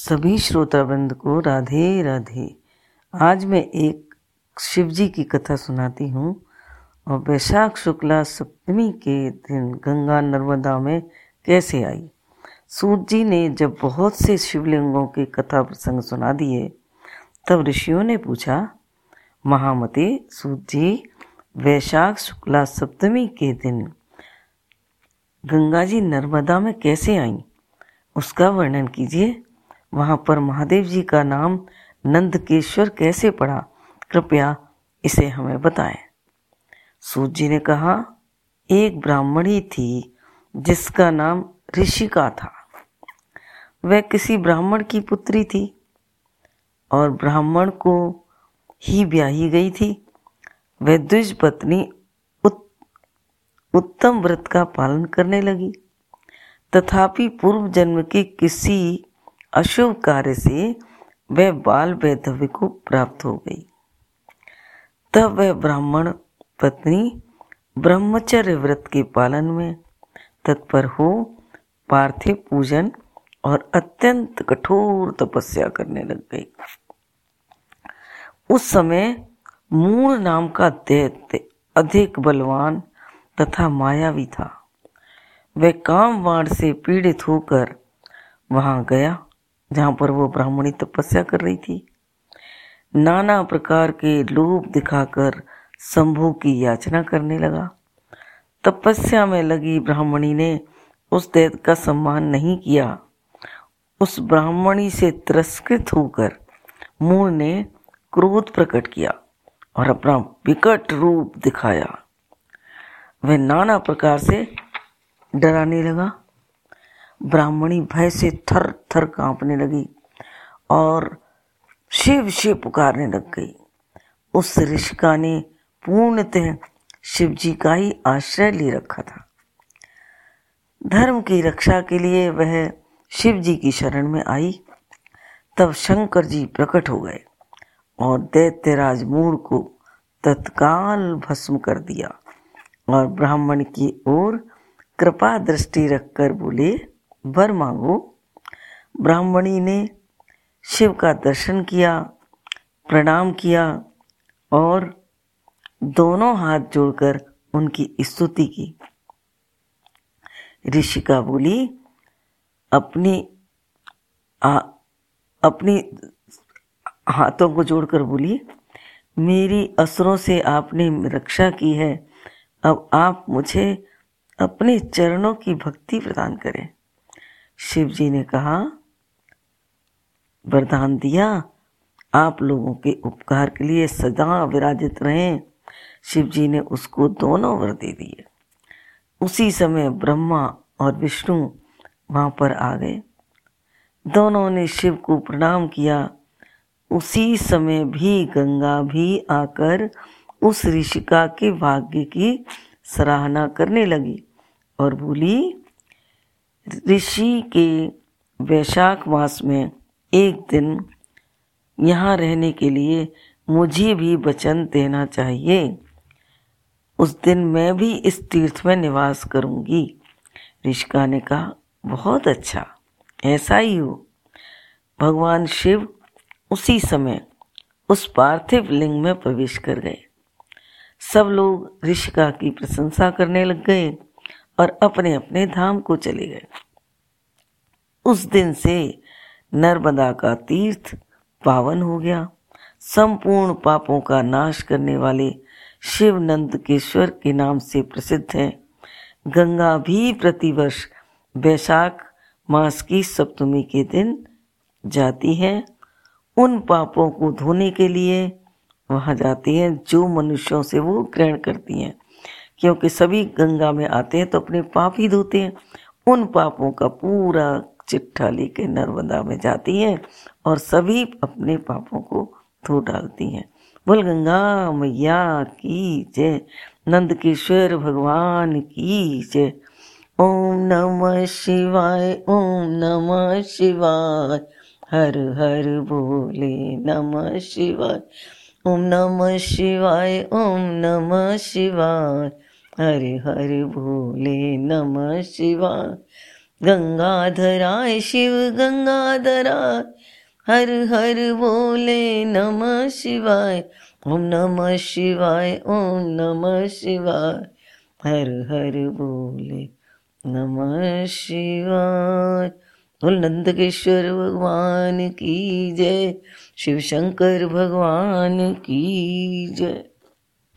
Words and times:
सभी 0.00 0.38
श्रोताबंद 0.38 1.14
को 1.14 1.40
राधे 1.40 2.02
राधे। 2.02 2.56
आज 3.14 3.44
मैं 3.44 3.64
एक 3.64 4.14
शिव 4.60 4.88
जी 4.88 5.08
की 5.08 5.24
कथा 5.24 5.56
सुनाती 5.56 6.08
हूँ 6.08 6.42
और 7.08 7.18
वैशाख 7.18 7.76
शुक्ला 7.76 8.22
सप्तमी 8.22 8.92
के 8.92 9.30
दिन 9.30 9.72
गंगा 9.72 10.20
नर्मदा 10.20 10.78
में 10.78 11.02
कैसे 11.44 11.82
आई? 11.82 12.10
सूत 12.68 13.08
जी 13.08 13.24
ने 13.24 13.50
जब 13.50 13.76
बहुत 13.82 14.14
से 14.14 14.38
शिवलिंगों 14.38 15.06
के 15.06 15.24
कथा 15.24 15.62
प्रसंग 15.62 16.00
सुना 16.00 16.32
दिए, 16.32 16.72
तब 17.48 17.64
ऋषियों 17.64 18.02
ने 18.02 18.16
पूछा, 18.16 18.70
महामती, 19.46 20.28
सूत 20.30 20.66
जी, 20.70 21.04
वैशाख 21.56 22.18
शुक्ला 22.18 22.64
सप्तमी 22.64 23.28
के 23.28 23.52
दिन 23.52 23.92
गंगा 25.46 25.84
जी 25.84 26.00
नर्मदा 26.00 26.60
में 26.60 26.74
कैसे 26.74 27.16
आई? 27.16 27.44
उसका 28.16 28.50
वर्णन 28.50 28.86
कीजिए। 28.86 29.42
वहाँ 29.94 30.24
पर 30.28 30.38
महादेव 30.38 30.84
जी 30.84 31.02
का 31.02 31.22
नाम 31.22 31.60
नंदकेश्वर 32.06 32.88
कैसे 32.88 33.30
पड़ा 33.30 33.66
कृपया 34.10 34.56
इसे 35.04 35.28
हमें 35.28 35.60
बताएँ। 35.60 35.98
सूत 37.00 37.30
जी 37.30 37.48
ने 37.48 37.58
कहा 37.58 38.04
एक 38.70 39.00
ब्राह्मणी 39.00 39.60
थी 39.60 40.16
जिसका 40.56 41.10
नाम 41.10 41.44
ऋषिका 41.78 42.30
था। 42.30 42.52
वह 43.84 44.00
किसी 44.00 44.36
ब्राह्मण 44.36 44.82
की 44.82 45.00
पुत्री 45.00 45.44
थी 45.44 45.80
और 46.90 47.10
ब्राह्मण 47.10 47.70
को 47.70 48.26
ही 48.82 49.04
ब्याही 49.04 49.50
गई 49.50 49.70
थी। 49.70 50.06
वह 50.82 50.96
द्विज 50.96 51.32
पत्नी 51.32 51.92
उत, 52.44 52.70
उत्तम 53.74 54.20
व्रत 54.20 54.48
का 54.48 54.64
पालन 54.64 55.04
करने 55.04 55.40
लगी। 55.40 55.72
तथापि 56.76 57.28
पूर्व 57.28 57.68
जन्म 57.68 58.02
के 58.02 58.22
किसी 58.22 59.06
अशुभ 59.52 59.96
कार्य 59.96 60.34
से 60.34 60.76
वह 61.32 61.52
बाल 61.52 61.94
वैधव्य 61.94 62.46
को 62.46 62.68
प्राप्त 62.68 63.24
हो 63.24 63.36
गई। 63.36 63.66
तब 65.14 65.38
वह 65.38 65.52
ब्राह्मण 65.52 66.12
पत्नी 66.60 67.22
ब्रह्मचर्य 67.78 68.54
व्रत 68.54 68.84
के 68.92 69.02
पालन 69.02 69.44
में 69.44 69.76
तत्पर 70.44 70.84
हो 70.84 71.36
पार्थिव 71.88 72.34
पूजन 72.50 72.92
और 73.44 73.70
अत्यंत 73.74 74.42
कठोर 74.48 75.16
तपस्या 75.20 75.68
करने 75.68 76.02
लग 76.02 76.22
गई। 76.32 76.52
उस 78.50 78.70
समय 78.70 79.26
मूल 79.72 80.18
नाम 80.18 80.48
का 80.48 80.70
दैत्य 80.70 81.48
अधिक 81.76 82.20
बलवान 82.20 82.82
तथा 83.40 83.68
मायावी 83.68 84.26
था। 84.26 84.68
वह 85.56 85.70
काम 85.70 86.22
वाण 86.22 86.46
से 86.46 86.72
पीड़ित 86.72 87.28
होकर 87.28 87.74
वहाँ 88.52 88.84
गया। 88.84 89.26
जहाँ 89.72 89.92
पर 89.92 90.10
वो 90.10 90.28
ब्राह्मणी 90.28 90.70
तपस्या 90.70 91.22
कर 91.22 91.40
रही 91.40 91.56
थी। 91.56 91.86
नाना 92.96 93.42
प्रकार 93.42 93.90
के 93.90 94.22
लोभ 94.22 94.66
दिखाकर 94.66 95.42
शंभु 95.80 96.32
की 96.32 96.64
याचना 96.64 97.02
करने 97.02 97.38
लगा। 97.38 97.70
तपस्या 98.64 99.26
में 99.26 99.42
लगी 99.42 99.80
ब्राह्मणी 99.80 100.34
ने 100.34 100.60
उस 101.12 101.32
दैत 101.32 101.64
का 101.64 101.74
सम्मान 101.74 102.24
नहीं 102.24 102.58
किया। 102.58 102.98
उस 104.00 104.20
ब्राह्मणी 104.20 104.90
से 104.90 105.10
तिरस्कृत 105.10 105.92
होकर 105.92 106.32
मूल 107.02 107.30
ने 107.30 107.66
क्रोध 108.12 108.54
प्रकट 108.54 108.86
किया 108.86 109.14
और 109.76 109.90
अपना 109.90 110.16
विकट 110.16 110.92
रूप 110.92 111.38
दिखाया। 111.38 111.98
वह 113.24 113.38
नाना 113.38 113.78
प्रकार 113.78 114.18
से 114.18 114.54
डराने 115.36 115.82
लगा। 115.82 116.12
ब्राह्मणी 117.22 117.80
भय 117.80 118.10
से 118.10 118.30
थर 118.30 118.84
थर 118.96 119.04
कांपने 119.04 119.56
लगी 119.56 119.96
और 120.70 121.22
शिव 121.90 122.28
शिव 122.28 122.54
पुकारने 122.54 123.06
लग 123.06 123.30
गई। 123.30 123.56
उस 124.34 124.58
ऋषिका 124.58 125.16
ने 125.16 125.40
पूर्णतः 125.86 126.56
शिव 127.02 127.30
जी 127.30 127.52
का 127.52 127.74
ही 127.74 128.00
आश्रय 128.06 128.50
ले 128.50 128.70
रखा 128.70 129.02
था। 129.02 129.28
धर्म 130.86 131.20
की 131.20 131.40
रक्षा 131.42 131.80
के 131.80 131.98
लिए 131.98 132.30
वह 132.30 132.72
शिव 133.10 133.36
जी 133.36 133.56
की 133.56 133.72
शरण 133.72 134.08
में 134.08 134.24
आई। 134.26 134.64
तब 135.56 135.72
शंकर 135.72 136.24
जी 136.24 136.46
प्रकट 136.46 136.88
हो 136.88 137.00
गए 137.00 137.24
और 137.98 138.20
दैत्यराज 138.20 139.04
मूड 139.04 139.42
को 139.42 139.80
तत्काल 140.24 141.14
भस्म 141.14 141.58
कर 141.58 141.78
दिया 141.78 142.20
और 142.88 143.06
ब्राह्मण 143.06 143.64
की 143.64 144.02
ओर 144.06 144.48
कृपा 144.98 145.38
दृष्टि 145.38 145.86
रखकर 145.86 146.32
बोले 146.32 146.89
वर 147.26 147.52
मांगो। 147.52 148.18
ब्राह्मणी 149.00 149.60
ने 149.60 149.90
शिव 150.64 150.92
का 150.92 151.12
दर्शन 151.12 151.62
किया 151.64 152.00
प्रणाम 152.88 153.32
किया 153.32 153.84
और 154.52 155.04
दोनों 155.82 156.36
हाथ 156.38 156.60
जोड़कर 156.60 157.34
उनकी 157.54 157.96
स्तुति 158.00 158.46
की। 158.46 158.74
ऋषिका 160.68 161.20
बोली 161.20 161.70
अपनी 162.72 163.28
आ, 164.42 164.58
अपनी 165.42 165.98
हाथों 167.08 167.54
को 167.54 167.64
जोड़कर 167.64 168.02
बोली 168.02 168.40
मेरी 169.18 169.76
असरों 169.78 170.16
से 170.16 170.40
आपने 170.40 171.08
रक्षा 171.08 171.50
की 171.50 171.72
है 171.72 172.08
अब 172.64 172.88
आप 172.92 173.26
मुझे 173.28 173.86
अपने 174.38 174.78
चरणों 174.78 175.34
की 175.34 175.54
भक्ति 175.54 176.00
प्रदान 176.00 176.36
करें। 176.36 176.68
शिव 177.62 177.88
जी 177.88 178.10
ने 178.10 178.22
कहा, 178.22 178.72
वरदान 180.48 180.98
दिया, 180.98 181.44
आप 182.14 182.42
लोगों 182.42 182.74
के 182.74 183.00
उपकार 183.04 183.50
के 183.50 183.64
लिए 183.64 183.86
सदा 183.86 184.44
विराजित 184.44 185.02
रहें। 185.02 185.40
शिव 186.04 186.26
जी 186.26 186.48
ने 186.48 186.60
उसको 186.60 187.08
दोनों 187.08 187.58
वर 187.58 187.72
दे 187.72 187.92
दिए। 187.92 188.24
उसी 189.20 189.52
समय 189.52 189.90
ब्रह्मा 189.90 190.56
और 190.80 190.96
विष्णु 190.96 191.50
वहाँ 192.10 192.36
पर 192.38 192.52
आ 192.52 192.76
गए। 192.76 193.02
दोनों 194.06 194.50
ने 194.50 194.66
शिव 194.66 194.94
को 194.96 195.18
प्रणाम 195.18 195.68
किया। 195.68 196.10
उसी 196.90 197.36
समय 197.36 197.84
भी 197.84 198.24
गंगा 198.24 198.82
भी 198.82 199.26
आकर 199.30 199.90
उस 200.42 200.66
ऋषिका 200.66 201.26
के 201.26 201.52
भाग्य 201.52 202.04
की 202.04 202.46
सराहना 202.84 203.48
करने 203.48 203.86
लगी 203.86 204.24
और 204.78 204.94
बोली 204.94 205.59
ऋषि 206.88 207.50
के 207.56 207.86
वैशाख 208.44 209.08
मास 209.08 209.44
में 209.44 209.70
एक 210.14 210.34
दिन 210.50 210.84
यहाँ 211.80 212.16
रहने 212.16 212.52
के 212.52 212.70
लिए 212.70 213.12
मुझे 213.50 213.94
भी 213.94 214.16
वचन 214.16 214.68
देना 214.72 215.06
चाहिए। 215.06 215.78
उस 216.98 217.20
दिन 217.22 217.38
मैं 217.38 217.76
भी 217.76 217.94
इस 217.94 218.30
तीर्थ 218.30 218.62
में 218.66 218.76
निवास 218.76 219.24
करूँगी। 219.24 220.00
ऋषिका 220.66 221.06
ने 221.06 221.20
कहा, 221.20 221.54
बहुत 221.86 222.28
अच्छा 222.28 222.66
ऐसा 223.24 223.56
ही 223.56 223.76
हो। 223.76 224.06
भगवान 225.00 225.46
शिव 225.46 225.94
उसी 226.50 226.80
समय 226.80 227.26
उस 227.88 228.12
पार्थिव 228.16 228.68
लिंग 228.70 229.02
में 229.02 229.20
प्रवेश 229.20 229.58
कर 229.58 229.78
गए। 229.78 229.98
सब 231.12 231.26
लोग 231.26 231.78
ऋषिका 231.84 232.30
की 232.30 232.50
प्रशंसा 232.50 233.10
करने 233.10 233.44
लग 233.44 233.64
गए। 233.64 233.96
और 234.60 234.78
अपने 234.82 235.14
अपने 235.14 235.46
धाम 235.46 235.80
को 235.80 235.96
चले 235.96 236.26
गए। 236.26 236.46
उस 238.04 238.24
दिन 238.24 238.52
से 238.52 239.02
नर्मदा 239.54 240.12
का 240.12 240.34
तीर्थ 240.34 240.98
पावन 241.44 241.82
हो 241.82 241.98
गया। 241.98 242.30
संपूर्ण 242.80 243.54
पापों 243.54 244.00
का 244.00 244.22
नाश 244.22 244.62
करने 244.62 244.96
वाले 244.96 245.30
शिव 245.82 246.18
नंदकेश्वर 246.18 247.10
के 247.10 247.32
नाम 247.32 247.58
से 247.58 247.82
प्रसिद्ध 247.82 248.36
है। 248.36 248.60
गंगा 249.28 249.78
भी 249.78 250.12
प्रतिवर्ष 250.12 250.86
वैशाख 251.36 252.14
मास 252.50 252.82
की 252.82 253.02
सप्तमी 253.02 253.62
के 253.62 253.84
दिन 253.84 254.26
जाती 254.86 255.34
है। 255.34 255.64
उन 256.36 256.60
पापों 256.60 257.10
को 257.10 257.32
धोने 257.32 257.70
के 257.70 257.88
लिए 257.88 258.40
वहाँ 258.90 259.14
जाती 259.14 259.56
हैं 259.56 259.80
जो 259.88 260.08
मनुष्यों 260.08 260.62
से 260.62 260.78
वो 260.78 261.02
ग्रहण 261.02 261.38
करती 261.38 261.82
हैं। 261.82 261.99
क्योंकि 262.60 262.88
सभी 262.88 263.24
गंगा 263.24 263.72
में 263.72 263.86
आते 263.86 264.18
हैं 264.18 264.26
तो 264.30 264.40
अपने 264.40 264.62
पाप 264.62 264.94
ही 264.98 265.08
धोते 265.08 265.40
हैं। 265.40 265.56
उन 266.06 266.26
पापों 266.26 266.72
का 266.72 266.88
पूरा 266.88 267.64
चिट्ठा 267.88 268.28
लेके 268.28 268.66
नर्मदा 268.66 269.22
में 269.22 269.40
जाती 269.40 269.80
हैं 269.82 270.02
और 270.46 270.58
सभी 270.58 271.04
अपने 271.04 271.56
पापों 271.56 272.00
को 272.00 272.36
धो 272.66 272.80
डालती 272.80 273.34
हैं। 273.34 273.50
बोल, 273.86 274.02
गंगा 274.02 274.72
मैया 274.72 275.42
की 275.42 276.12
जय 276.16 276.40
नंद 276.88 277.12
भगवान 277.76 278.60
की 278.60 279.22
जय। 279.32 279.52
ओम 280.20 280.56
नमः 280.56 281.24
शिवाय, 281.24 282.24
ओम 282.28 282.66
नमः 282.66 283.42
शिवाय। 283.42 284.38
हर 284.90 285.18
हर 285.18 285.80
बोले 285.80 286.76
नमः 286.76 287.38
शिवाय। 287.38 288.00
ओम 288.66 288.80
नमः 288.80 289.36
शिवाय, 289.38 290.28
ओम 290.32 290.60
नमः 290.60 291.36
शिवाय। 291.36 292.49
हरे 292.80 293.16
हरे 293.16 293.64
भोले 293.64 294.56
नमः 294.56 295.22
शिवाय। 295.22 295.98
गंगाधराय 296.66 298.00
शिव 298.00 298.32
गंगाधराय। 298.32 299.82
हर 300.46 300.70
हर 300.70 301.34
बोले 301.34 302.24
नमः 302.24 302.88
शिवाय। 302.88 303.64
ओम 304.06 304.20
नमः 304.20 304.76
शिवाय, 304.76 305.62
ओम 305.66 306.00
नमः 306.02 306.66
शिवाय। 306.66 307.46
हर 308.04 308.46
हर 308.50 308.88
बोले 308.88 309.68
नमः 310.26 311.06
शिवाय। 311.06 312.48
बोल 313.02 313.18
नंदकेश्वर 313.18 314.02
भगवान 314.02 315.08
की 315.08 315.72
जय। 315.72 316.14
शिव 316.56 316.80
शंकर 316.80 317.46
भगवान 317.46 318.54
की 318.54 319.46
जय। 319.46 319.89